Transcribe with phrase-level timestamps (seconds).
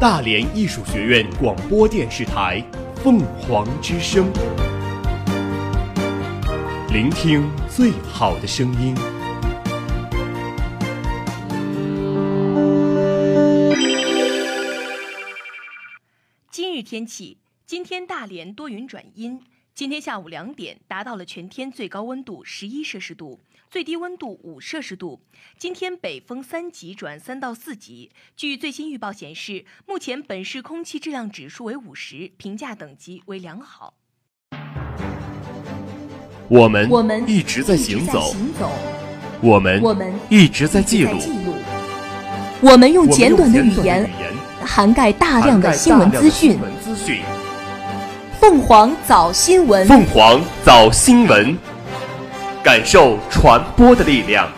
[0.00, 2.64] 大连艺术学院广播电视台
[3.02, 4.32] 凤凰之声，
[6.92, 8.94] 聆听最好的声音。
[16.52, 19.42] 今日天气，今天大连多云转阴。
[19.74, 23.40] 今天下午两点达到了全天最高温度十一摄氏度，
[23.70, 25.20] 最低温度五摄氏度。
[25.58, 28.10] 今天北风三级转三到四级。
[28.34, 33.92] 据最新预报显示，目前本市空气质量指数为五十，评价等级为良好。
[36.48, 38.34] 我们我们一直在行走，
[39.42, 41.18] 我们我们一直在记录，
[42.62, 44.08] 我们用简短的语言
[44.64, 45.94] 涵盖大量的新。
[45.98, 47.20] 闻资讯。
[48.40, 51.54] 凤凰早新闻，凤凰早新闻，
[52.62, 54.48] 感受传播的力量。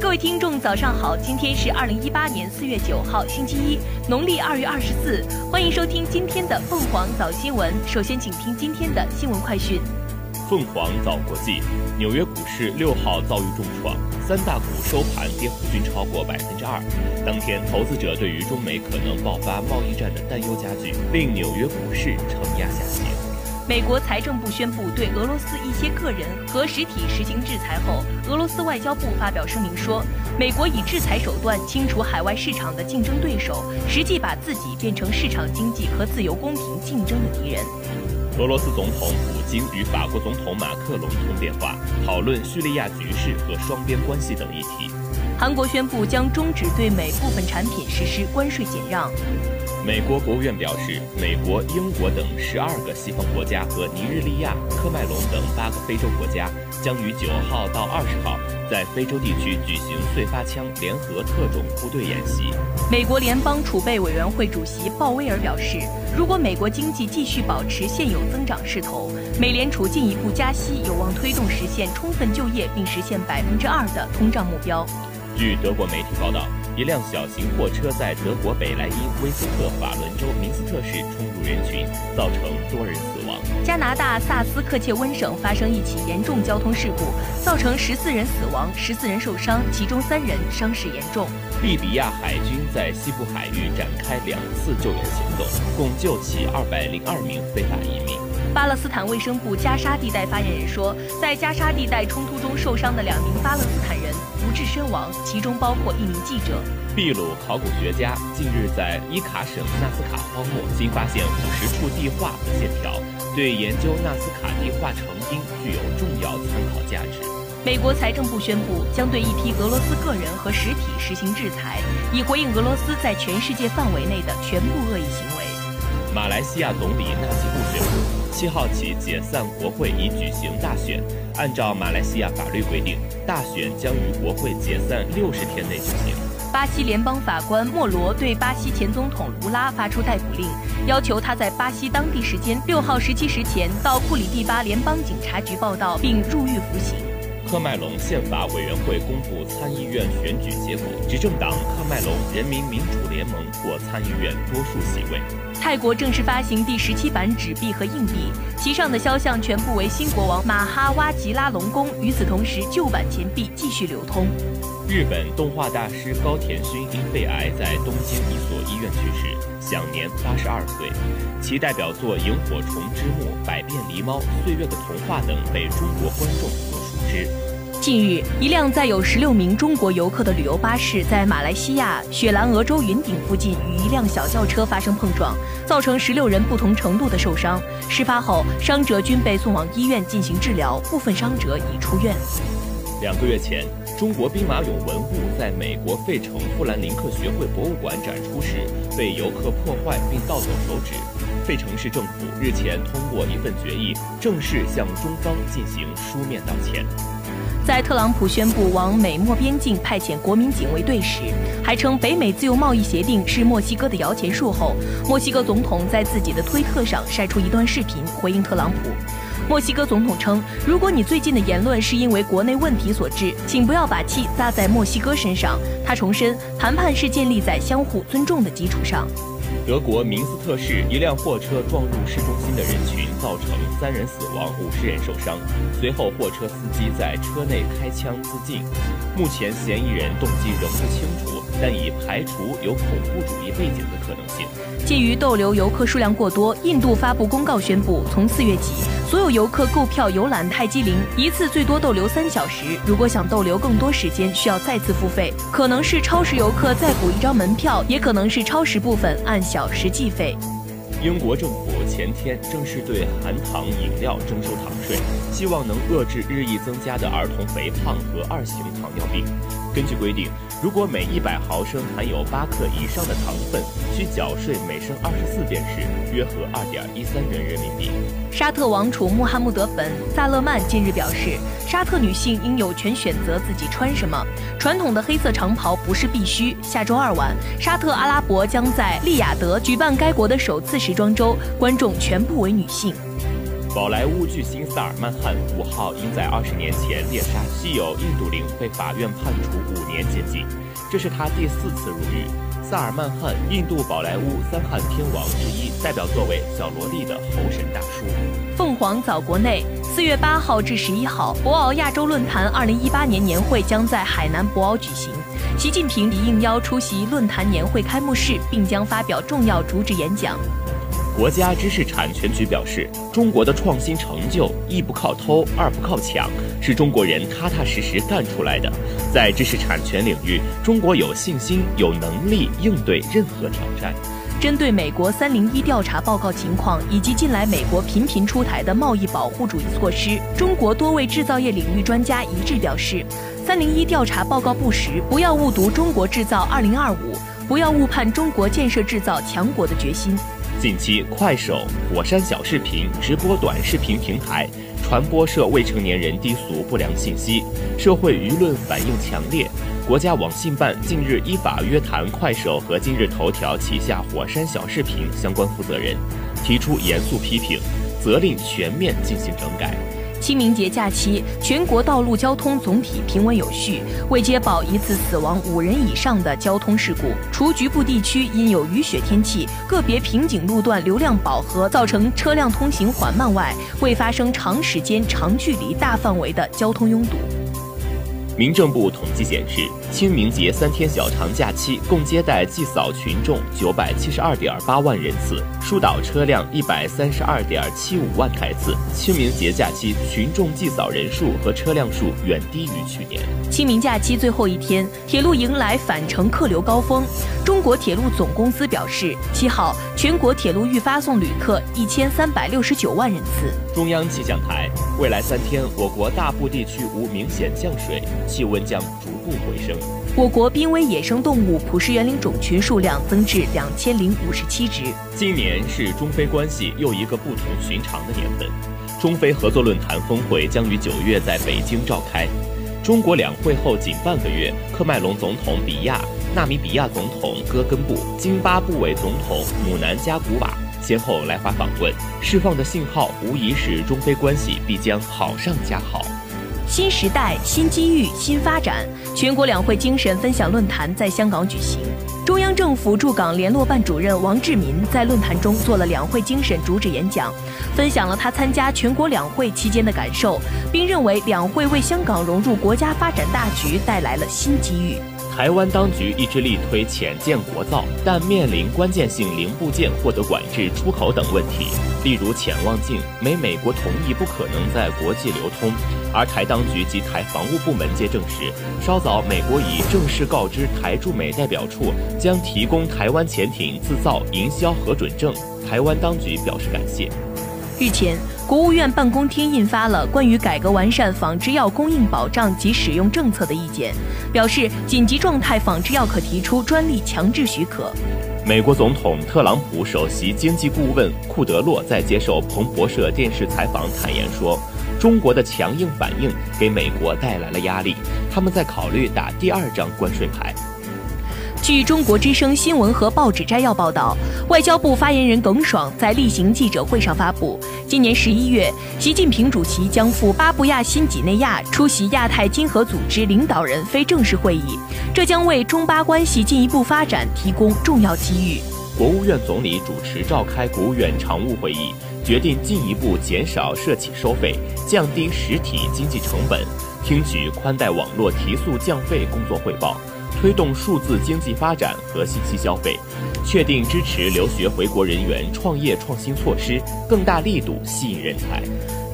[0.00, 1.16] 各位听众，早上好！
[1.16, 3.78] 今天是二零一八年四月九号，星期一，
[4.08, 5.24] 农历二月二十四。
[5.50, 7.74] 欢迎收听今天的凤凰早新闻。
[7.86, 9.80] 首先，请听今天的新闻快讯。
[10.48, 11.60] 凤凰早国际，
[11.98, 13.94] 纽约股市六号遭遇重创，
[14.28, 16.82] 三大股收盘跌幅均超过百分之二。
[17.24, 23.06] 当天，投资者对于中美可能爆发贸易战的担忧加剧，令纽约股市承压下行。
[23.66, 30.04] 美国财政部宣布对俄罗斯一些个人和实体实行制裁后，俄罗斯外交部发表声明说，
[30.38, 37.64] 美国以制裁手段清除海外市场的竞争对手，实际把自己变成市场经济和自由公平竞争的敌人。
[38.38, 41.74] 俄罗斯总统普京与法国总统马克龙通电话，
[42.06, 44.88] 讨论叙利亚局势和双边关系等议题。
[45.38, 49.08] 韩国宣布将终止对美部分产品实施关税减让。
[49.86, 56.50] 美国国务院表示，美国、英国等十二个西方国家和尼日利亚、科麦隆等八个非洲国家
[56.82, 58.36] 将于九号到二十号
[58.68, 62.52] 在非洲地区举行碎发枪联合特种部队演习。
[62.90, 65.78] 美国联邦储备委员会主席鲍威尔表示，
[66.16, 69.08] 如果美国经济继续保持现有增长势头，
[69.40, 74.84] 美联储进一步加息有望推动实现充分就业并实现百分之二的通胀目标。
[75.38, 83.38] 据德国媒体报道，一辆小型货车在德国北莱茵威斯特法伦州明斯特市冲入人群，造成多人死亡。
[83.64, 91.28] 加拿大萨斯克切温省发生一起严重交通事故，造成十四人死亡、十四人受伤，其中三人伤势严重。
[91.62, 98.18] 利比亚海军在西部海域展开两次救援行动，共救起二百零二名非法移民。
[98.52, 104.12] 巴勒斯坦卫生部加沙地带发言人说，在加沙地带冲突中受伤的两名巴勒斯坦人
[104.48, 106.58] 不治身亡，其中包括一名记者。
[106.96, 112.94] 秘鲁考古学家近日在伊卡省纳斯卡荒漠新发现五十处地画和线条，
[113.36, 117.20] 对研究纳斯卡地画成因具有重要参考价值。
[117.62, 125.44] 美国财政部宣布将对一批俄罗斯个人和实体实行制裁，以回应俄罗斯在全世界范围内的全部恶意行为。
[126.14, 131.04] 马来西亚总理纳吉布宣布，七号起解散国会以举行大选。
[131.38, 136.14] 按照马来西亚法律规定，大选将于国会解散六十天内举行。
[136.52, 140.48] 巴西联邦法官莫罗对巴西前总统卢拉发出逮捕令，
[140.86, 147.07] 要求他在巴西当地时间六号十七时前到库里蒂巴联邦警察局报到，并入狱服刑。
[147.50, 155.18] 科麦隆宪法委员会公布参议院选举结果，执政党喀麦隆人民民主联盟获参议院多数席位。
[155.58, 161.88] 泰国正式发行第十七版纸币和硬币，其上的肖像全部为新国王马哈哇吉拉隆功。
[162.02, 164.26] 与此同时，旧版钱币继续流通。
[164.86, 170.90] 日本动画大师高田勋因肺癌在东京一所医院去世，享年八十二岁。
[171.40, 176.50] 其代表作《萤火虫之墓》《百变狸猫》《岁月的童话》等被中国观众
[177.80, 185.34] 近日，一辆载有十六名中国游客的旅游巴士在马来西亚雪兰莪州云顶附近与一辆小轿车发生碰撞，
[185.64, 187.58] 造成十六人不同程度的受伤。
[187.88, 192.14] 事发后，伤者均被送往医院进行治疗，部分伤者已出院。
[193.00, 193.64] 两个月前，
[193.98, 198.66] 中国兵马俑文物在美国费城富兰林克学会博物馆展出时
[198.98, 200.92] 被游客破坏并盗走手指。
[201.48, 206.84] 费城市政府日前通过一份决议，正式向中方进行书面道歉。
[207.66, 211.22] 在特朗普宣布往美墨边境派遣国民警卫队时，
[211.64, 218.90] 还称北美自由贸易协定是墨西哥的摇钱树后，墨西哥总统在自己的推特上晒出一段视频回应特朗普。
[219.48, 229.08] 墨西哥总统称：“如果你最近的言论是因为国内问题所致，请不要把气撒在墨西哥身上。”他重申，谈判是建立在相互尊重的基础上。
[229.66, 233.48] 德国明斯特市一辆货车撞入市中心的人群，造成
[233.80, 235.38] 三人死亡、五十人受伤。
[235.78, 238.62] 随后，货车司机在车内开枪自尽。
[239.16, 244.46] 目前，嫌疑人动机仍不清楚，但已排除有恐怖主义背景的可能性。
[244.86, 252.64] 鉴于逗留游客数量过多，印度发布公告宣布，从四月起，所有游客购票游览泰姬陵一次最多逗留三小时。
[252.86, 260.36] 如果想逗留更多时间，需要再次付费，可能是超时游客再补一张门票，也可能是超时部分按小时计费。
[261.02, 264.96] 英国政府前天正式对含糖饮料征收糖税，
[265.30, 269.24] 希望能遏制日益增加的儿童肥胖和二型糖尿病。
[269.78, 270.28] 根据规定，
[270.60, 273.62] 如果每一百毫升含有八克以上的糖分，
[273.94, 277.92] 需缴税每升二十四便士，约合二点一三元人民币。
[278.32, 284.20] 沙特王储穆罕默德本·萨勒曼近日表示，沙特女性应有权选择自己穿什么，
[284.58, 286.56] 传统的黑色长袍不是必须。
[286.60, 292.92] 下周二晚，沙特阿拉伯将在利雅得举办该国的首次时装周，观众全部为女性。
[293.78, 300.44] 宝莱坞巨星萨尔曼汗五号因在二十年前猎杀稀有印度羚被法院判处五年监禁，
[300.90, 302.26] 这是他第四次入狱。
[302.68, 308.04] 萨尔曼汗，印度宝莱坞三汉天王之一，代表作为小萝莉的猴神大叔。
[308.56, 315.14] 凤凰早国内，四月八号至十一号，博鳌亚洲论坛二零一八年年会将在海南博鳌举行。
[315.56, 320.36] 习近平已应邀出席论坛年会开幕式，并将发表重要主旨演讲。
[321.18, 326.30] 国家知识产权局表示，中国的创新成就一不靠偷，二不靠抢，
[326.62, 328.72] 是中国人踏踏实实干出来的。
[329.12, 333.92] 在知识产权领域，中国有信心、有能力应对任何挑战。
[334.40, 343.04] 针对美国三零一调查报告情况以及近来美国频频出台的贸易保护主义措施，中国多位制造业领域专家一致表示，
[343.44, 347.18] 三零一调查报告不实，不要误读中国制造二零二五，
[347.48, 350.16] 不要误判中国建设制造强国的决心。
[350.60, 354.48] 近期，快手、火山小视频直播短视频平台
[354.82, 357.44] 传播涉未成年人低俗不良信息，
[357.78, 359.48] 社会舆论反应强烈。
[359.86, 365.96] 国家网信办近日依法约谈快手和今日头条旗下火山小视频相关负责人，
[366.44, 367.60] 提出严肃批评，
[368.02, 369.76] 责令全面进行整改。
[370.28, 373.80] 清明节假期，全国道路交通总体平稳有序，
[374.10, 377.04] 未接报一次死亡五人以上的交通事故。
[377.32, 387.16] 除局部地区因有雨雪天气、个别瓶颈路段流量饱和造成车辆通行缓慢外，未发生长时间、长距离、大范围的交通拥堵。
[388.36, 398.76] 民政部统计显示，清明节三天小长假期共接待祭扫群众九百七十二点八万人次，疏导车辆一百三十二点七五万台次。
[398.94, 403.22] 清明节假期群众祭扫人数和车辆数远低于去年。
[403.50, 407.02] 清明假期最后一天，铁路迎来返程客流高峰。
[407.44, 413.52] 中国铁路总公司表示，七号全国铁路预发送旅客一千三百六十九万人次。
[413.74, 414.70] 中央气象台，
[415.00, 418.02] 未来三天我国大部地区无明显降水。
[418.28, 419.76] 气温将逐步回升。
[420.16, 424.84] 我国濒危野生动物普氏园林种群数量增至两千零五十七只。
[425.14, 428.48] 今年是中非关系又一个不同寻常的年份。
[429.00, 432.26] 中非合作论坛峰会将于九月在北京召开。
[432.82, 436.00] 中国两会后仅半个月，科麦隆总统比亚、
[436.34, 440.50] 纳米比亚总统戈根布、津巴布韦总统姆南加古瓦
[440.82, 441.92] 先后来华访问，
[442.22, 446.00] 释放的信号无疑是中非关系必将好上加好。
[446.66, 448.86] 新时代、新机遇、新发展，
[449.18, 451.80] 全国两会精神分享论坛在香港举行。
[452.24, 457.34] 中央政府驻港联络办主任王志民在论坛中做了两会精神主旨演讲，
[457.74, 465.00] 分享了他参加全国两会期间的感受，并认为两会为香港融入国家发展大局带来了新机遇。
[465.38, 471.66] 台湾当局一直力推浅建国造，但面临关键性零部件获得管制、出口等问题。
[472.02, 475.70] 例如潜望镜，没美国同意不可能在国际流通。
[476.12, 478.52] 而台当局及台防务部门皆证实，
[478.84, 485.32] 稍早美国已正式告知台驻美代表处将提供台湾潜艇制造、营销核准证。
[485.70, 487.08] 台湾当局表示感谢。
[487.80, 493.94] 日前，国务院办公厅印发了关于改革完善仿制药供应保障及使用政策的意见，
[494.32, 497.92] 表示紧急状态仿制药可提出专利强制许可。
[498.44, 504.58] 美国总统特朗普首席经济顾问库德洛在接受彭博社电视采访坦言说
[504.98, 507.94] ：“中国的强硬反应给美国带来了压力，
[508.28, 510.52] 他们在考虑打第二张关税牌。”
[511.68, 514.16] 据中国之声新闻和报纸摘要报道，
[514.48, 524.78] 外交部发言人耿爽在例行记者会上发布，今年十一月，习近平主席将赴巴布亚新几内亚出席亚太经合组织领导人非正式会议，
[525.12, 528.62] 这将为中巴关系进一步发展提供重要机遇。
[528.96, 531.92] 国务院总理主持召开国务院常务会议，
[532.24, 536.64] 决定进一步减少涉企收费，降低实体经济成本，
[537.04, 540.00] 听取宽带网络提速降费工作汇报，
[540.40, 542.96] 推动数字经济发展和信息消费，
[543.44, 548.62] 确定支持留学回国人员创业创新措施，更大力度吸引人才。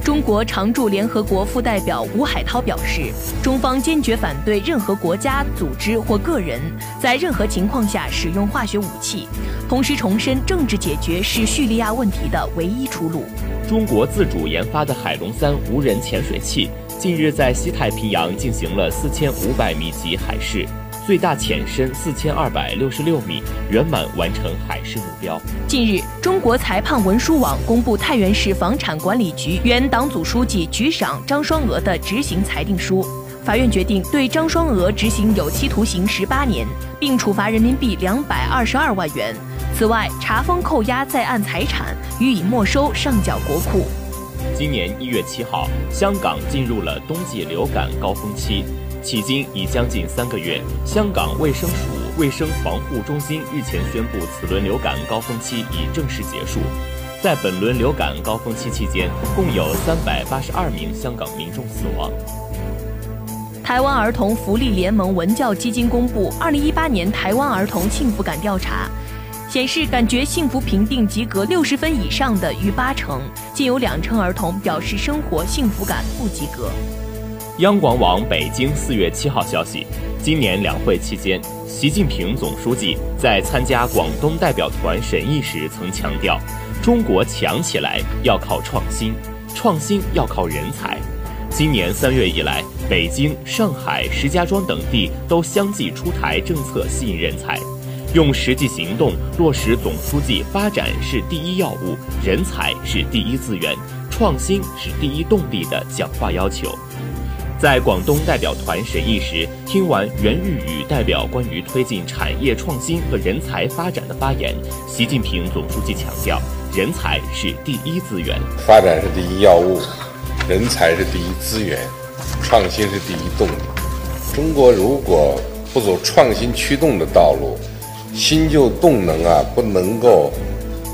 [0.03, 6.61] 中国常驻联合国副代表吴海涛表示，中方坚决反对任何国家、组织或个人
[7.01, 9.27] 在任何情况下使用化学武器，
[9.67, 13.23] 同时重申政治解决是叙利亚问题的唯一出路。
[13.67, 20.67] 中国自主研发的海龙三无人潜水器近日在西太平洋进行了四千五百米级海试。
[21.05, 25.39] 最大潜深四千二百六十六米，圆满完成海试目标。
[25.67, 33.05] 近日，中国裁判文书网公布太原市房产管理局原党组书记、局长张双娥的执行裁定书，
[33.43, 36.65] 法院决定对张双娥执行有期徒刑十八年，
[36.99, 39.35] 并处罚人民币两百二十二万元。
[39.77, 43.85] 此外，查封扣押在案财产，予以没收上缴国库。
[44.57, 48.65] 今年一月七号，香港进入了冬季流感高峰期。
[49.05, 51.75] 迄今已将近三个月，香港卫生署
[52.17, 56.59] 卫生防护中心日前宣布，此轮流感高峰期已正式结束。
[57.21, 62.11] 在本轮流感高峰期期间，共有三百八十二名香港民众死亡。
[63.63, 68.89] 台湾儿童福利联盟文教基金公布二零一八年台湾儿童幸福感调查，
[69.47, 73.21] 显示感觉幸福评定及格六十分以上的逾八成，
[73.53, 76.71] 仅有两成儿童表示生活幸福感不及格。
[77.59, 79.87] 央广网北京四月七号消息，
[80.21, 86.37] 今年两会期间，习近平总书记在参加广东代表团审议时曾强调，
[86.83, 89.13] 中国强起来要靠创新，
[89.55, 90.99] 创新要靠人才。
[91.49, 97.57] 今年三月以来，北京、上海、石家庄等地都相继出台政策吸引人才，
[98.13, 103.73] 用实际行动落实总书记“发展是第一要务，人才是第一资源，
[104.11, 106.77] 创新是第一动力”的讲话要求。
[107.57, 114.53] 在广东代表团审议时，听完袁玉宇代表关于推进产业创新和人才发展的发言，
[114.89, 116.37] 习近平总书记强调，
[116.75, 119.79] 人才是第一资源，发展是第一要务，
[120.49, 121.79] 人才是第一资源，
[122.43, 123.53] 创新是第一动力。
[124.35, 125.39] 中国如果
[125.73, 127.57] 不走创新驱动的道路，
[128.13, 130.29] 新旧动能啊不能够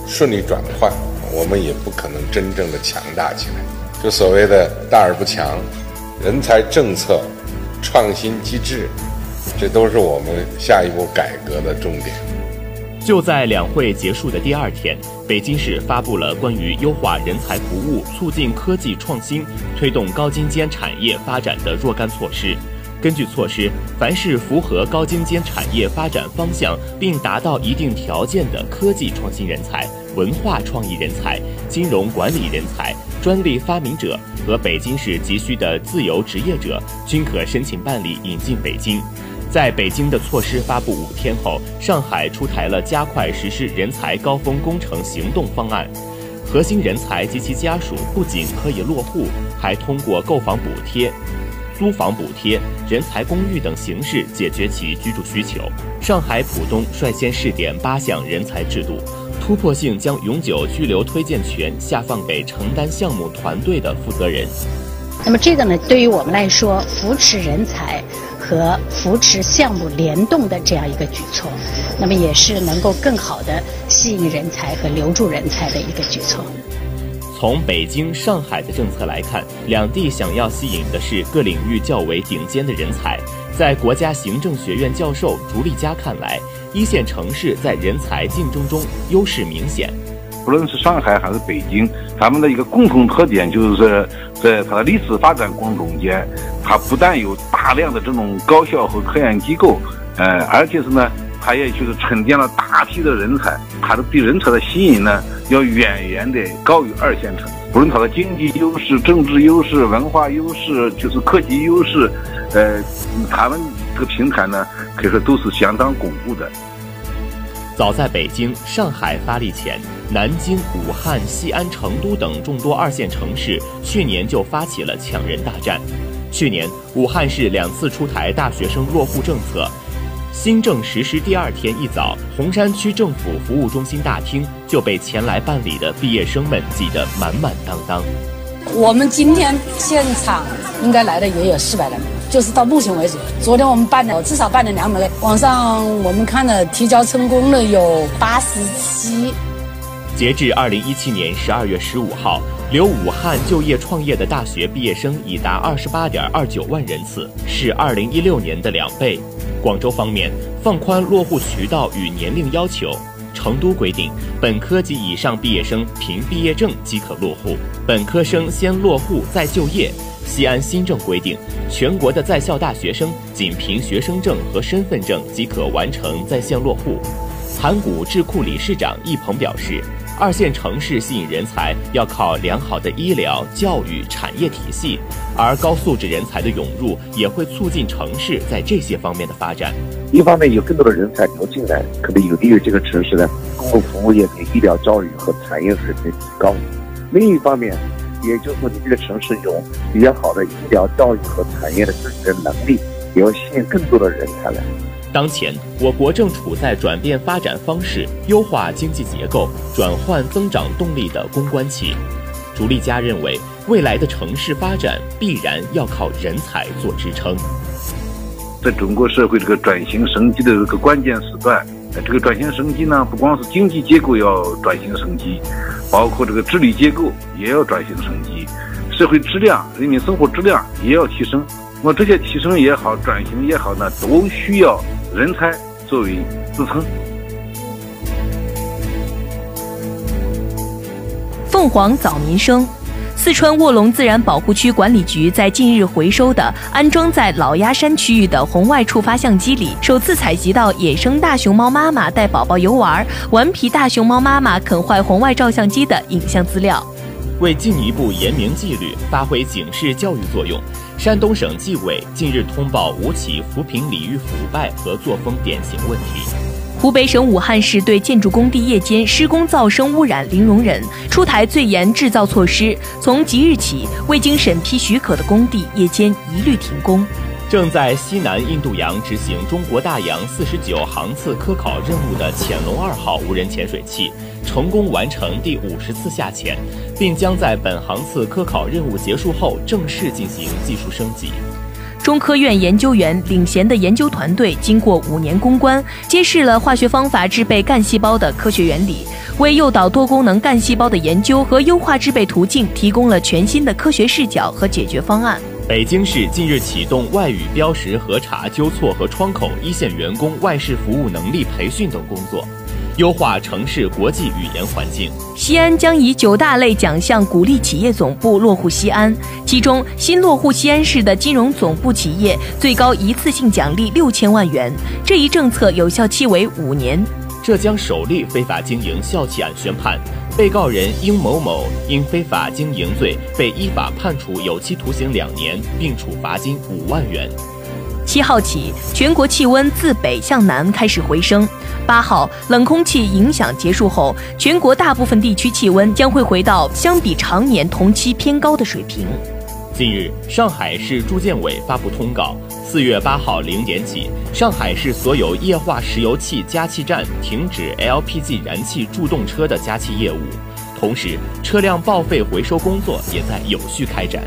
[0.08, 0.94] 顺利转换，
[1.34, 3.56] 我们也不可能真正的强大起来。
[4.04, 5.58] 就所谓的大而不强。
[6.24, 7.20] 人才政策、
[7.82, 8.88] 创新机制，
[9.60, 12.16] 这都是我们下一步改革的重点。
[13.04, 14.96] 就在两会结束的第二天，
[15.28, 19.44] 北京市发布了关于优化人才服务、促进科技创新、
[19.76, 22.56] 推动高精尖产业发展的若干措施。
[23.02, 39.02] 根据措施，凡是符合高精尖产业发展方向并达到一定条件的科技创新人才、文化创意人才、金融管理人才、专利发明者和北京市急需的自由职业者，均可申请办理引进北京。
[39.50, 45.90] 在北京的措施发布五天后，上海出台了加快实施人才高峰工程行动方案，
[46.46, 51.10] 核心人才及其家属不仅可以落户，还通过购房补贴。
[51.80, 55.62] 租房补贴、人才公寓等形式解决其居住需求。
[56.00, 59.00] 上海浦东率先试点八项人才制度，
[59.52, 64.48] 突破性将永久居留推荐权下放给承担项目团队的负责人。
[65.26, 68.02] 那么这个呢，对于我们来说，扶持人才
[68.40, 71.52] 和扶持项目联动的这样一个举措，
[72.00, 76.46] 那么也是能够更好的吸引人才和留住人才的一个举措。
[77.38, 83.20] 从北京、上海的政策来看，两地想要吸引的是各领域较为顶尖的人才。
[83.60, 86.40] 在国家行政学院教授朱立佳看来，
[86.74, 89.92] 一线城市在人才竞争中优势明显。
[90.44, 91.88] 不论是上海还是北京，
[92.20, 96.28] 他们的一个共同特点就是在它的历史发展过程中间，
[96.64, 99.80] 它不但有大量的这种高校和科研机构，
[100.18, 101.10] 呃，而且是呢。
[101.44, 107.54] 它也就是沉淀了大批的人才，它的对人才的吸引呢，要远远的高于二线城市。
[107.74, 112.12] 不论它的经济优势、政治优势、文化优势，就是科技优势，
[112.54, 112.80] 呃，
[113.28, 113.60] 他们
[113.94, 116.50] 这个平台呢，可以说都是相当巩固的。
[117.78, 119.80] 早在北京、上海发力前，
[120.14, 125.80] 南京、武汉、西安、成都等众多二线城市去年就发起了抢人大战。
[126.32, 129.68] 去年，武汉市两次出台大学生落户政策。
[130.32, 138.02] 新政实施第二天一早，洪山区政府服务中心大厅就被前来办理的毕业生们挤得满满当当。
[138.74, 140.44] 我们今天现场
[140.84, 142.00] 应该来的也有四百人，
[142.30, 149.34] 就是到目前为止，昨天我们办的至少办了两百个，网上我们看了提交成功的有八十七。
[150.16, 152.42] 截至二零一七年十二月十五号，
[152.72, 159.20] 留武汉就业创业的大学毕业生已达二十八点二九万人次，是二零一六年的两倍。
[159.62, 160.32] 广州方面
[160.64, 162.92] 放宽落户渠道与年龄要求。
[163.42, 167.58] 成都规定，本科及以上毕业生凭毕业证即可落户，
[167.88, 169.92] 本科生先落户再就业。
[170.24, 171.36] 西安新政规定，
[171.68, 177.00] 全国的在校大学生仅凭学生证和身份证即可完成在线落户。
[177.60, 179.84] 盘古智库理事长易鹏表示。
[180.22, 185.00] 二线城市吸引人才要靠良好的医疗、教育、产业体系，
[185.36, 189.74] 而高素质人才的涌入也会促进城市在这些方面的发展。
[190.14, 196.54] 一方面有更多的人才流进来，可能有利于这个城市的公共服务业跟医疗、教育和产业水平提高；
[197.12, 197.76] 另一方面，
[198.22, 199.52] 也就是说你这个城市有
[199.92, 202.80] 比较好的医疗、教育和产业的支持能力，
[203.16, 204.62] 也要吸引更多的人才来。
[205.14, 211.94] 当前，我国正处在转变发展方式、优化经济结构、转换增长动力的攻关期。
[212.56, 213.38] 朱立家认为，
[213.68, 217.36] 未来的城市发展必然要靠人才做支撑。
[218.64, 221.66] 在中国社会这个转型升级的这个关键时段，
[222.06, 225.42] 这个转型升级呢，不光是经济结构要转型升级，
[225.92, 228.46] 包括这个治理结构也要转型升级，
[228.96, 231.44] 社会质量、人民生活质量也要提升。
[231.84, 234.80] 那么这些提升也好，转型也好呢，都需要。
[235.14, 235.52] 人才
[235.90, 236.20] 作为
[236.54, 236.82] 支撑。
[241.50, 242.66] 凤凰早民生，
[243.18, 246.42] 四川卧龙自然保护区管理局在近日回收的
[246.72, 256.82] 安装在老鸭山区域的红外触发相机里，首次采集到野生大熊猫妈妈带宝宝游玩，顽皮大熊猫妈妈啃坏红外照相机的影像资料。
[257.42, 260.58] 为进一步严明纪律，发挥警示教育作用。
[261.02, 266.30] 山东省纪委近日通报五起扶贫礼遇腐败和作风典型问题。
[266.80, 277.04] 湖北省武汉市对建筑工地夜间施工噪声污染零容忍，出台最严制造措施，从即日起，未经审批许可的工地夜间一律停工。
[277.50, 284.12] 正在西南印度洋执行中国大洋四十九航次科考任务的潜龙二号无人潜水器。
[284.46, 286.58] 成功完成第五十次下潜，
[286.98, 291.30] 并将在本航次科考任务结束后正式进行技术升级。
[292.04, 299.06] 中科院研究员领衔的研究团队经过五年攻关，揭示了化学方法制备干细胞的科学原理，
[299.38, 305.40] 为诱导多功能干细胞的研究和优化制备途径提供了全新的科学视角和解决方案。
[305.68, 312.44] 北京市近日启动外语标识核查纠错和窗口一线员工外事服务能力培训等工作。
[313.02, 315.12] 优化城市国际语言环境。
[315.36, 319.12] 西安将以九大类奖项鼓励企业总部落户西安，
[319.44, 324.72] 其中新落户西安市的金融总部企业最高一次性奖励六千万元。
[325.04, 327.04] 这一政策有效期为五年。
[327.44, 330.00] 浙江首例非法经营校企案宣判，
[330.38, 337.28] 被告人应某某因非法经营罪被依法判处有期徒刑两年，并处罚金五万元。
[338.06, 341.48] 七号起，全国气温自北向南开始回升。
[341.88, 349.08] 八号，冷空气影响结束后，全国大部分地区气温将会回到相比常年同期偏高的水平。
[349.74, 360.18] 近日，上海市住建委发布通告，四月八号零点起，上海市所有液化石油气加气站停止 LPG 燃气助动车的加气业务，
[360.78, 364.22] 同时，车辆报废回收工作也在有序开展。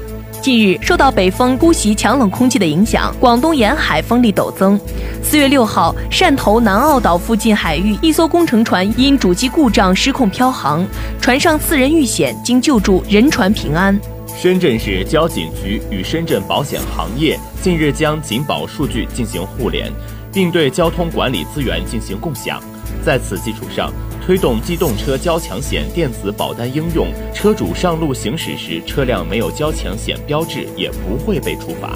[0.44, 4.78] 近日，受到北风突袭强冷空气的影响，广东沿海风力陡增。
[5.22, 10.86] 四月六号，汕头南澳岛附近海域一艘工程船因主机故障失控漂航，
[11.18, 13.98] 船上四人遇险，经救助人船平安。
[14.36, 19.90] 深圳市交警局与深圳保险行业近日将警保数据进行互联，
[20.30, 22.60] 并对交通管理资源进行共享。
[23.02, 23.90] 在此基础上，
[24.24, 31.90] 推动机动车交强险电子保单应用，车主上路行驶时车辆没有交强险标志也不会被处罚。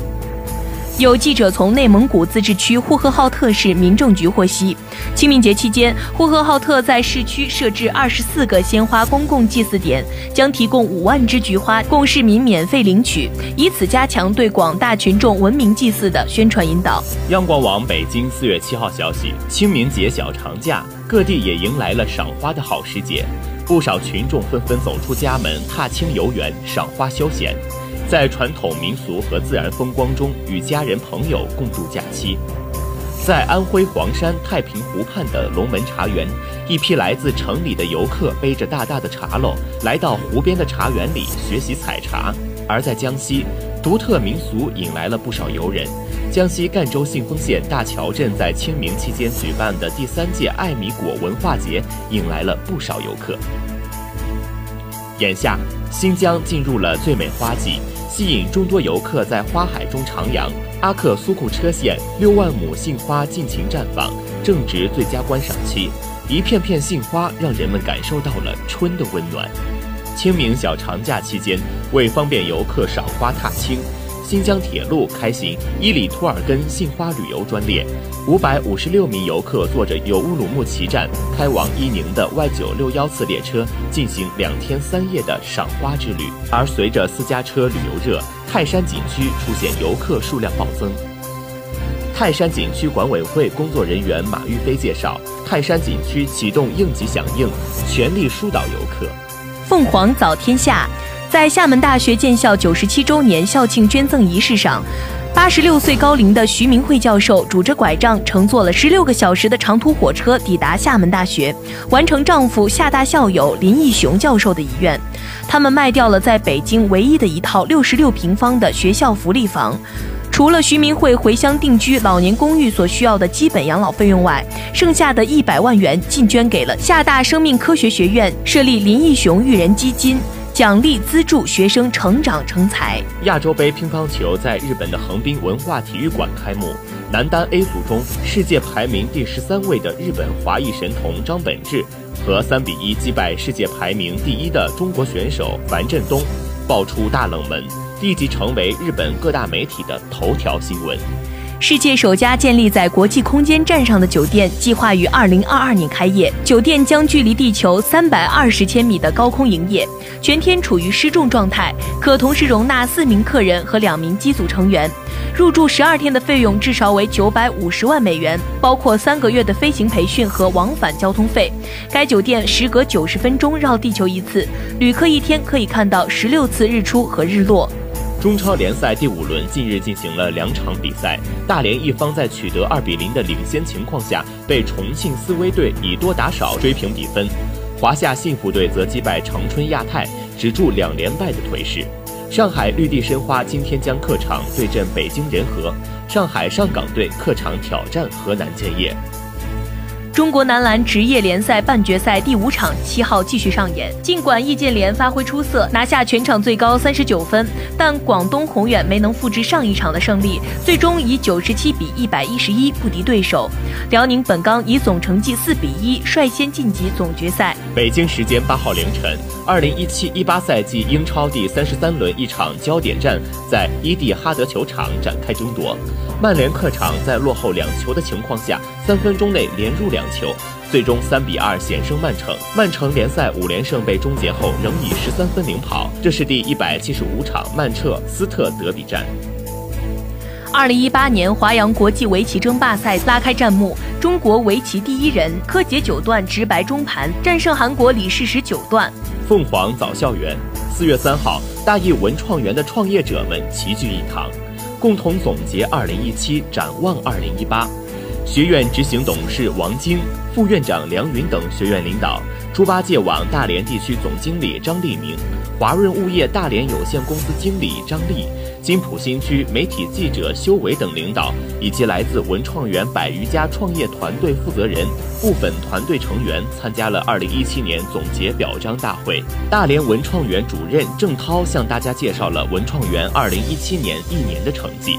[0.98, 4.76] 有记者从内蒙古自治区呼和浩特市民政局获悉，
[5.14, 17.02] 清明节期间，呼和浩特在市区设置二十四个鲜花公共祭祀点，将提供五万支菊花供市民免费领取，以此加强对广大群众文明祭祀的宣传引导。
[17.30, 23.24] 央广网北京四月七号消息：清明节小长假，各地也迎来了赏花的好时节，
[23.64, 27.56] 不少群众纷纷走出家门，踏青游园，赏花休闲。
[28.06, 32.36] 在传统民俗和自然风光中，与家人朋友共度假期。
[33.24, 36.28] 在安徽黄山太平湖畔的龙门茶园，
[36.68, 42.34] 一批来自城里的游客背着大大的茶篓，来到湖边的茶园里学习采茶；
[42.68, 43.46] 而在江西，
[43.82, 45.86] 独特民俗引来了不少游人。
[46.30, 53.36] 江西赣州信丰县大桥镇在清明期间举办的第三届艾米果文化节引来了不少游客。
[55.18, 55.58] 眼下，
[55.90, 60.50] 新疆进入了最美花季，吸引众多游客在花海中徜徉。
[60.80, 64.12] 阿克苏库车县六万亩杏花尽情绽放，
[64.44, 65.90] 正值最佳观赏期，
[66.28, 69.48] 一片片杏花让人们感受到了春的温暖。
[70.14, 71.58] 清明小长假期间，
[71.92, 73.78] 为方便游客赏花踏青。
[74.28, 77.86] 新疆铁路开行伊犁图尔根杏花旅游专列，
[78.26, 86.24] 五百五十六名游客坐着由乌鲁木齐站开往伊宁的 Y 九六幺次列车，进行两天三夜的赏花之旅。
[86.52, 90.92] 而随着私家车旅游热，泰山景区出现游客数量暴增。
[92.14, 97.48] 泰山景区管委会工作人员马玉飞介绍，泰山景区启动应急响应，
[97.90, 99.06] 全力疏导游客。
[99.66, 100.86] 凤凰早天下。
[101.30, 104.82] 在厦门大学建校九十七周年校庆捐赠仪式上，
[105.34, 111.54] 八十六岁高龄的徐明慧教授拄着拐杖，乘坐了十六个小时的长途火车抵达厦门大学，
[111.90, 114.98] 完成丈夫厦大校友林义雄教授的遗愿。
[115.46, 119.78] 他们卖掉了在北京唯一的一套六十六平方的学校福利房。
[120.30, 130.18] 除了徐明慧回乡定居老年公寓所需要的基本养老费用外，剩下的一百万元尽捐给了厦大生命科学学院，设立林义雄育人基金。
[130.58, 133.00] 奖励资助学生成长成才。
[133.22, 136.74] 亚洲杯乒乓球在日本的横滨文化体育馆开幕，
[137.12, 141.84] 男单 A 组中，世界排名第十三位的日本华裔神童张本智
[142.26, 146.20] 和三比一击败世界排名第一的中国选手樊振东，
[146.66, 147.62] 爆出大冷门，
[148.02, 150.98] 立即成为日本各大媒体的头条新闻。
[151.60, 156.32] 世界首家建立在国际空间站上的酒店计划于二零二二年开业。
[156.44, 159.86] 酒店将距离地球三百二十千米的高空营业，
[160.22, 164.88] 全天处于失重状态，可同时容纳四名客人和两名机组成员。
[165.34, 171.52] 入住十二天的费用至少为九百五十万美元，包括三个月的飞行培训和往返交通费。
[171.90, 174.46] 该酒店时隔九十分钟绕地球一次，
[174.78, 177.68] 旅客一天可以看到十六次日出和日落。
[178.20, 187.28] 中超联赛第五轮近日进行了两场比赛，大连一方在取得二比零的领先情况下，被重庆斯威队以多打少追平比分。
[187.80, 190.04] 华夏幸福队则击败长春亚泰，
[190.36, 191.86] 止住两连败的颓势。
[192.28, 195.72] 上海绿地申花今天将客场对阵北京人和，
[196.08, 198.96] 上海上港队客场挑战河南建业。
[200.18, 203.94] 中国男篮职业联赛半决赛第五场七号继续上演。
[204.02, 213.48] 尽管易建联发挥出色，拿下全场最高三十九分，但广东宏远没能复制上一场的胜利，最终以九十七比一百一十一不敌对手。
[213.90, 217.56] 辽宁本钢以总成绩四比一率先晋级总决赛。
[217.72, 225.78] 北京时间八号凌晨，二零一七一八赛季英超第三十三轮一场焦点战在伊蒂哈德球场展开争夺。
[226.20, 230.34] 曼联客场在落后两球的情况下，三分钟内连入两球，
[230.70, 232.34] 最终三比二险胜曼城。
[232.56, 235.90] 曼城联赛五连胜被终结后，仍以十三分领跑。
[236.02, 239.04] 这是第一百七十五场曼彻斯特德比战。
[240.52, 248.90] 二零一八年华阳国际围棋争霸赛拉开战幕，中国围棋第一人柯洁九段直白中盘战胜韩国李世石九段。
[249.28, 250.34] 凤凰早校园，
[250.74, 254.30] 四月三号，大艺文创园的创业者们齐聚一堂。
[254.80, 257.68] 共同总结二零一七展望2018。
[258.30, 259.98] 学院执行董事王晶、
[260.34, 262.20] 副院长梁云等学院领导，
[262.52, 265.16] 猪八戒网大连地区总经理张立明，
[265.58, 268.26] 华润物业大连有限公司经理张丽。
[268.62, 274.86] 金浦新区媒体记者修伟等领导，以及来自文创园百余家创业团队负责人、
[275.22, 279.24] 部分团队成员参加了2017年总结表彰大会。
[279.50, 284.98] 大连文创园主任郑涛向大家介绍了文创园2017年一年的成绩。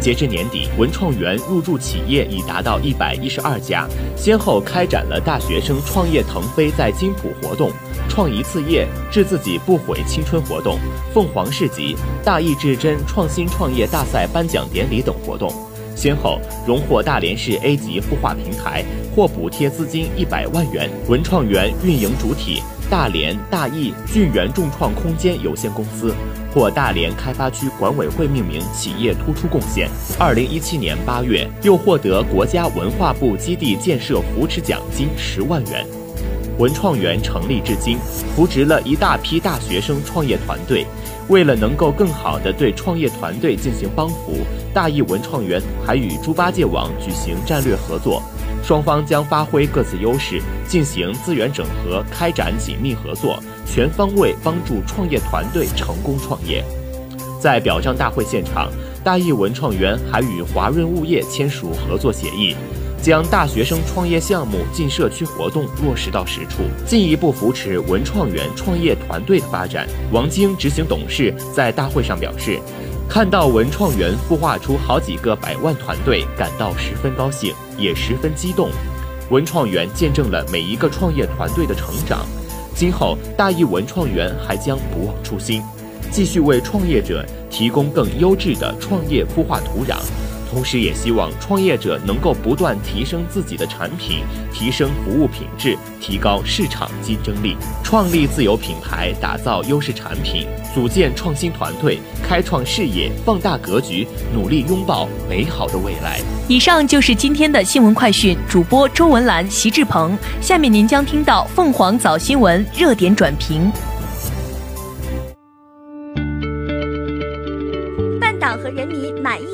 [0.00, 3.86] 截至年底，文创园入驻企业已达到一百一十二家，
[4.16, 7.70] 先后开展了大学生创业腾飞在金浦活动、
[8.08, 10.78] 创一次业致自己不悔青春活动、
[11.12, 15.52] 凤凰市集、大义至真创新创业大赛颁奖典礼等活动，
[15.94, 18.82] 先后荣获大连市 A 级孵化平台，
[19.14, 20.90] 获补贴资金一百万元。
[21.08, 22.62] 文创园运营主体。
[22.90, 26.12] 大连大义俊源众创空间有限公司
[26.52, 29.88] 获大连开发区管委会命名企业突出贡献。
[30.18, 35.86] 二零一七年八月，又获得国家文化部基地建设扶持奖金十万元。
[36.58, 37.96] 文创园成立至今，
[38.34, 40.84] 扶植了一大批大学生创业团队。
[41.28, 44.38] 为了能够更好地对创业团队进行帮扶，
[44.74, 48.20] 大义文创园还与猪八戒网举行战略合作。
[48.62, 56.64] 双方将发挥各自优势，进行资源整合，开展紧密合作，全方位帮助创业团队成功创业。
[57.40, 58.70] 在表彰大会现场，
[59.02, 62.54] 大艺文创园还与华润物业签署合作协议，
[63.02, 69.88] 将大学生创业项目进社区活动落实到实处，进一步扶持文创园创业团队的发展。
[70.12, 72.60] 王晶执行董事在大会上表示，
[73.10, 78.70] 看到文创园孵化出好几个百万团队，感到十分高兴，也十分激动。
[79.30, 82.24] 文创园见证了每一个创业团队的成长，
[82.72, 85.60] 今后大益文创园还将不忘初心。
[86.12, 89.96] 继续为创业者提供更优质的创业孵化土壤，
[90.50, 106.20] 同时也希望创业者能够不断提升自己的产品，提升服务品质，提高市场竞争力，创立自有品牌，打造优势产品，组建创新团队，开创视野，放大格局，努力拥抱美好的未来。
[106.48, 110.18] 以上就是今天的新闻快讯，主播周文兰、席志鹏。
[110.40, 113.70] 下面您将听到凤凰早新闻热点转评。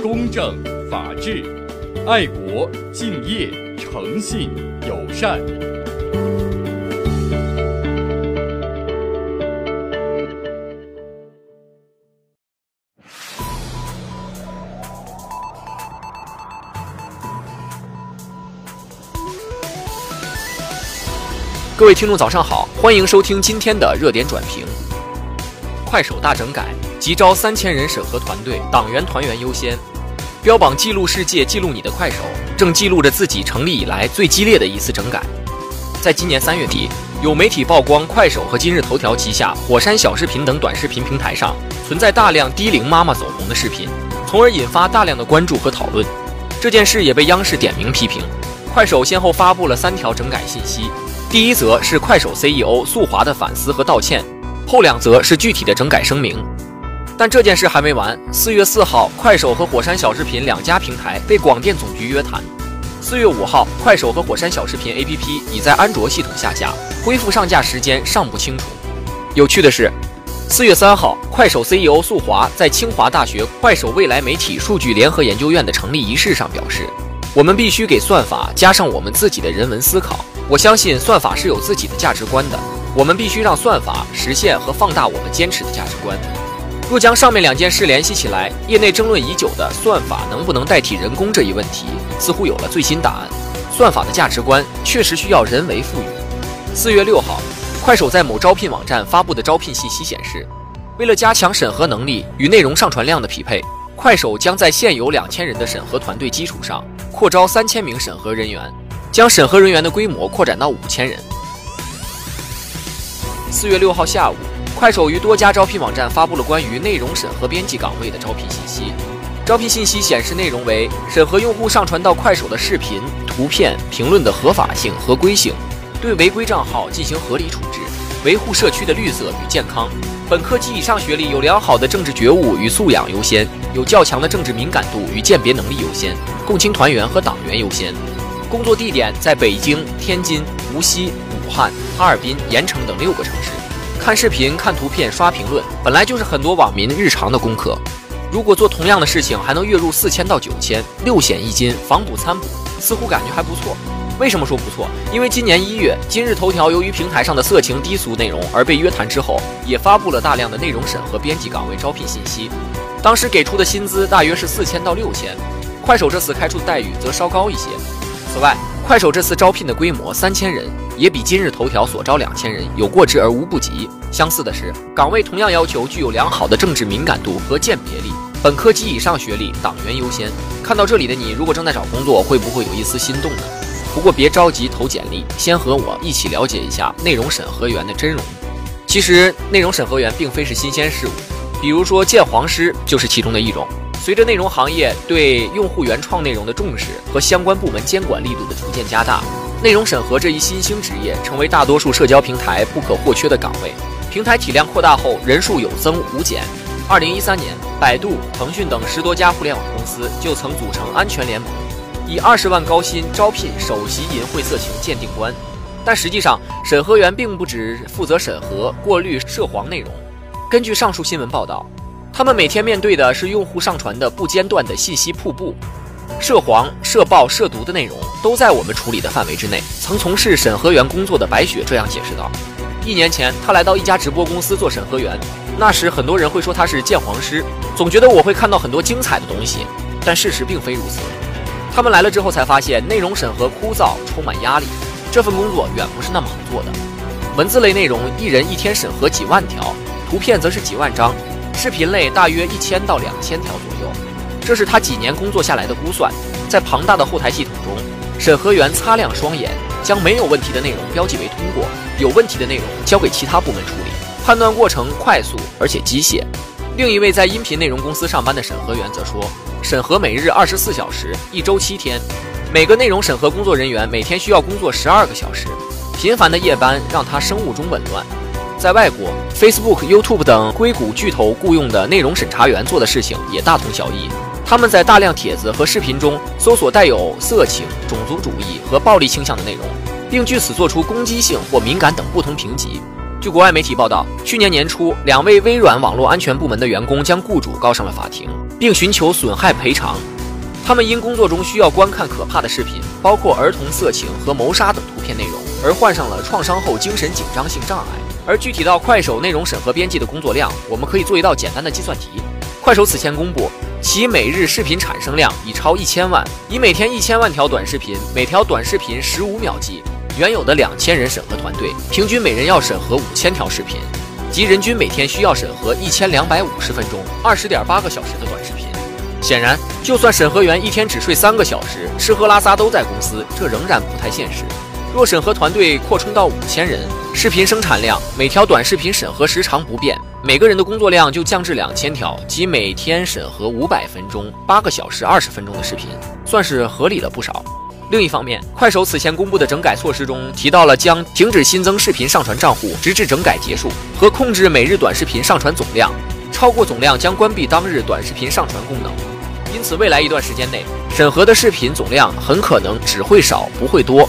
[0.00, 0.56] 公正、
[0.88, 1.42] 法治、
[2.06, 4.50] 爱国、敬业、诚信、
[4.86, 5.40] 友善。
[21.76, 24.64] 各位听众，早上好，欢迎收听今天的热点转评。
[25.84, 26.72] 快手大整改。
[26.98, 29.78] 急招三千人审核团队，党员团员优先。
[30.42, 32.16] 标榜记录世界、记录你的快手，
[32.56, 35.22] 正记录着自己成立以来最激烈的一次整改。
[36.00, 36.88] 在今年三月底，
[37.22, 41.54] 有媒体曝光快手和今日头条旗下火山小视频等短视频平台上
[41.86, 43.88] 存在大量低龄妈妈走红的视频，
[44.26, 46.04] 从而引发大量的关注和讨论。
[46.60, 48.22] 这件事也被央视点名批评。
[48.72, 50.90] 快手先后发布了三条整改信息，
[51.30, 54.24] 第一则是快手 CEO 宿华的反思和道歉，
[54.66, 56.36] 后两则是具体的整改声明。
[57.18, 58.16] 但这件事还没完。
[58.32, 62.40] 四月四号，快手和火山小视频两家平台被广电总局约谈。
[63.00, 66.72] 四月五号，快手和火山小视频 APP 已在安卓系统下架，
[67.04, 68.66] 恢复上架时间尚不清楚。
[69.34, 69.90] 有趣的是，
[70.48, 76.88] 四月三号，快手 CEO 宿华在清华大学快手未来媒体数据联合研究院的成立仪式上表示
[77.34, 80.24] ：“我们必须给算法加上我们自己的人文思考。
[80.48, 82.56] 我相信算法是有自己的价值观的，
[82.94, 86.16] 我们必须让算法实现和放大我们坚持的价值观。”
[86.90, 91.84] 若将上面两件事联系起来，业内争论已久的算法能不能代替人工这一问题，
[92.18, 93.28] 似乎有了最新答案。
[93.70, 96.74] 算法的价值观确实需要人为赋予。
[96.74, 97.42] 四月六号，
[97.84, 100.48] 快手在某招聘网站发布的招聘信息显示，
[100.98, 103.62] 为了加强审核能力与内容上传量的匹配，
[103.94, 108.62] 快手将在现有两千人的审核团队基础上，扩招三千名审核人员，
[109.12, 111.18] 将审核人员的规模扩展到五千人。
[113.50, 114.34] 四月六号下午。
[114.78, 118.92] 快手于多家招聘网站发布了关于内容审核编辑岗位的招聘信息。
[119.44, 125.52] 招聘信息显示，内容为审核用户上传到快手的视频、图片、评论的合法性、合规性，
[126.00, 127.80] 对违规账号进行合理处置，
[128.24, 129.88] 维护社区的绿色与健康。
[130.30, 136.14] 本科及以上学历，有良好的政治觉悟与素养优先，有较强的政治敏感度与鉴别能力优先，
[136.46, 137.92] 共青团员和党员优先。
[138.48, 143.50] 工作地点在北京、天津、无锡、武汉、哈尔滨、盐城等六个城市。
[144.08, 147.76] 看视频、看图片、刷评论，本来就是很多网民日常的功课。
[148.32, 152.46] 如果做同样的事情还能月入四千到九千，六险一金、房补餐补，
[152.80, 153.76] 似乎感觉还不错。
[154.18, 154.88] 为什么说不错？
[155.12, 162.50] 因为今年一月，今日头条由于平台上的色情低俗内容而被约谈之后，也发布了大量的内容审核编辑岗位招聘信息。
[163.02, 165.36] 当时给出的薪资大约是四千到六千，
[165.84, 167.68] 快手这次开出的待遇则稍高一些。
[168.32, 168.56] 此外，
[168.88, 170.64] 快手这次招聘的规模三千人，
[170.96, 173.86] 也比今日头条所招两千人有过之而无不及。
[174.10, 178.10] 相似的是，岗位同样要求具有良好的政治敏感度和鉴别力，
[178.42, 180.30] 本科及以上学历，党员优先。
[180.64, 183.42] 看到这里的你，如果正在找工作，会不会有一丝心动呢？
[183.94, 188.24] 不过别着急投简历，先和我一起了解一下内容审核员的真容。
[188.86, 191.10] 其实，内容审核员并非是新鲜事物，
[191.60, 193.68] 比如说鉴黄师就是其中的一种。
[194.00, 199.22] 随着内容行业对用户原创内容的重视和相关部门监管力度的逐渐加大，
[199.62, 203.72] 内容审核这一新兴职业成为大多数社交平台不可或缺的岗位。
[204.10, 206.42] 平台体量扩大后，人数有增无减，
[206.88, 211.50] 二零一三年，百度、腾讯等十多家互联网公司就曾组成安全联盟，
[212.06, 215.34] 以二十万高薪招聘首席淫秽色情鉴定官。
[215.84, 219.92] 但实际上，审核员并不只负责审核、过滤涉黄内容。
[220.50, 221.66] 根据上述新闻报道，
[222.18, 225.54] 他们每天面对的是用户上传的不间断的信息瀑布，
[226.18, 229.62] 涉黄、涉暴、涉毒的内容都在我们处理的范围之内。
[229.80, 232.28] 曾从事审核员工作的白雪这样解释道
[232.84, 235.16] ：“一年前，他来到一家直播公司做审核员，
[235.56, 237.44] 那时很多人会说他是鉴黄师，
[237.76, 239.58] 总觉得我会看到很多精彩的东西，
[240.04, 240.98] 但事实并非如此。
[241.72, 244.66] 他们来了之后才发现，内容审核枯燥，充满压力，
[245.12, 246.72] 这份工作远不是那么好做的。
[247.36, 249.72] 文字类内容，一人一天审核几万条，
[250.10, 251.14] 图片则是几万张。”
[251.60, 253.92] 视频类大约一千到两千条左右，
[254.40, 256.08] 这是他几年工作下来的估算。
[256.48, 257.76] 在庞大的后台系统中，
[258.16, 259.50] 审核员擦亮双眼，
[259.82, 261.64] 将没有问题的内容标记为通过，
[261.98, 263.90] 有问题的内容交给其他部门处理，
[264.24, 266.22] 判断过程快速而且机械。
[266.76, 269.28] 另一位在音频内容公司上班的审核员则说，
[269.60, 272.00] 审核每日二十四小时，一周七天，
[272.54, 275.48] 每个内容审核工作人员每天需要工作十二个小时，
[275.96, 278.06] 频繁的夜班让他生物钟紊乱。
[278.58, 284.08] 在外国，Facebook、YouTube 等硅谷巨头雇佣的内容审查员做的事情也大同小异。
[284.44, 289.64] 他们在大量帖子和视频中搜索带有色情、种族主义和暴力倾向的内容，
[290.10, 292.80] 并据此做出攻击性或敏感等不同评级。
[293.20, 299.96] 据国外媒体报道，去年年初，两位微软网络安全部门的员工将雇主告上了法庭，并寻求损害赔偿。
[300.66, 308.07] 他们因工作中需要观看可怕的视频，包括儿童色情和谋杀等图片内容，而患上了创伤后精神紧张性障碍。
[308.28, 312.20] 而具体到快手内容审核编辑的工作量，我们可以做一道简单的计算题。
[312.60, 319.82] 快手此前公布，其每日视频产生量已超一千万，以每天一千万条短视频，每条短视频十五秒计，
[320.18, 323.80] 原有的两千人审核团队，平均每人要审核五千条视频，
[324.30, 328.66] 即人均每天需要审核一千两百五十分钟，二十点八个小时的短视频。
[329.22, 334.44] 显然，就算审核员一天只睡三个小时，吃喝拉撒都在公司，这仍然不太现实。
[334.94, 336.80] 若审核团队扩充到五千人，
[337.14, 345.88] 视频生产量每条短视频审核时长不变，每个人的工作量就降至两千条，即每天审核五百分钟、八个小时二十分钟的视频，
[346.24, 347.44] 算是合理了不少。
[347.90, 355.92] 另一方面，快手此前公布的整改措施中提到了将停止新增视频上传账户，直至整改结束，和控制每日短视频上传总量，
[356.32, 358.90] 超过总量将关闭当日短视频上传功能。
[359.54, 364.08] 因此，未来一段时间内审核的视频总量很可能只会少，不会多。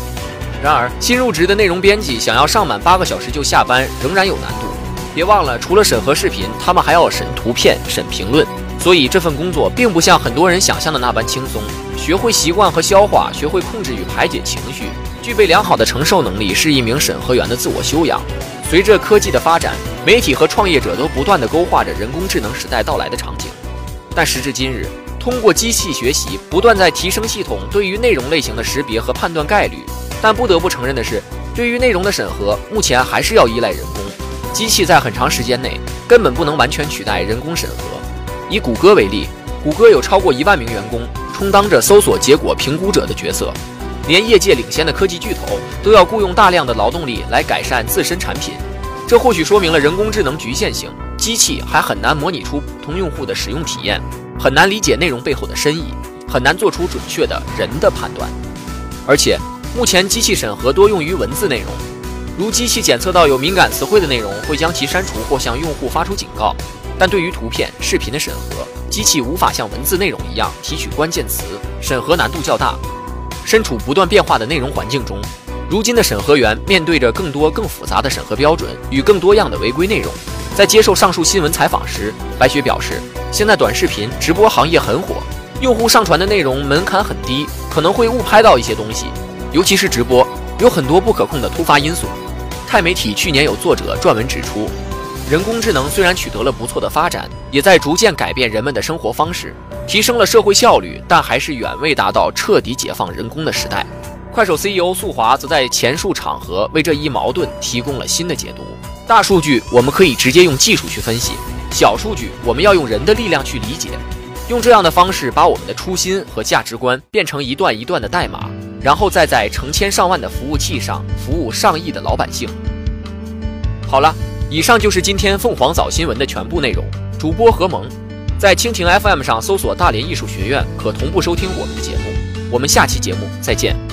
[0.62, 4.67] 然而，新入职的内容编辑想要上满八个小时就下班，仍然有难度。
[5.15, 8.45] 别忘了，除了审核视频，他们还要审图片、审评论。
[8.78, 11.62] 所以，这份工作并不像很多人想象的那般轻松。
[11.98, 14.86] 学会习惯和消化，学会控制与排解情绪，
[15.22, 18.22] 具备良好的承受能力，是一名审核员的自我修养。
[18.69, 19.74] 随着科技的发展，
[20.06, 23.48] 媒体和创业者都不断地勾画着人工智能时代到来的场景。
[24.13, 24.86] 但时至今日，
[25.19, 29.78] 通过机器学习，不断在提升系统对于内容类型的识别和判断概率。
[30.21, 31.21] 但不得不承认的是，
[31.55, 34.03] 对于内容的审核，目前还是要依赖人工。
[34.51, 37.84] 机器在很长时间内根本不能完全取代人工审核。
[38.49, 39.27] 以谷歌为例，
[39.63, 41.01] 谷歌有超过一万名员工
[41.34, 43.53] 充当着搜索结果评估者的角色，
[44.08, 48.55] 连业界领先的科技巨头都要雇佣大量的劳动力来改善自身产品。
[49.08, 54.01] 这或许说明了人工智能局限性，机器还很难模拟出普通用户的使用体验，
[54.39, 55.93] 很难理解内容背后的深意，
[56.27, 58.29] 很难做出准确的人的判断，
[59.08, 59.39] 而且。
[59.75, 61.67] 目前机器审核多用于文字内容，
[62.38, 66.55] 如机器检测到有敏感词汇的内容，会将其删除或向用户发出警告。
[66.97, 71.43] 但对于图片、视频的审核，机器无法像文字内容一样提取关键词，
[71.79, 72.75] 审核难度较大。
[73.45, 75.21] 身处不断变化的内容环境中，
[75.69, 80.12] 如今的审核员面对着更多更复杂的审核标准与更多样的违规内容。
[80.55, 82.99] 在接受上述新闻采访时，白雪表示，
[83.32, 85.17] 现在短视频直播行业很火，
[85.62, 89.05] 用户上传的内容门槛很低，可能会误拍到一些东西。
[89.52, 90.28] 尤其是直播，
[90.60, 92.08] 有很多不可控的突发因素。
[92.68, 94.70] 钛媒体去年有作者撰文指出，
[95.30, 99.56] 人工智能虽然取得了不错的发展，也在逐渐改变人们的生活方式，
[99.88, 103.84] 提升了社会效率，但还是远未达到彻底解放人工的时代。
[104.32, 108.62] 快手 CEO 宿华则在前述场合为这一矛盾提供了新的解读：
[109.08, 111.34] 大数据我们可以直接用技术去分析，
[111.72, 113.89] 小数据我们要用人的力量去理解，
[114.47, 118.47] 用这样的方式把我们的初心和价值观变成一段一段的代码。
[118.82, 122.47] 然后再在成千上万的服务器上服务上亿的老百姓。
[123.88, 124.13] 好了，
[124.49, 126.86] 以上就是今天凤凰早新闻的全部内容。
[127.17, 127.88] 主播何萌，
[128.38, 132.03] 在蜻蜓 FM 上搜索“大连艺术学院”，可同步收听我们的节目。
[132.51, 133.89] 我们下期节目再见。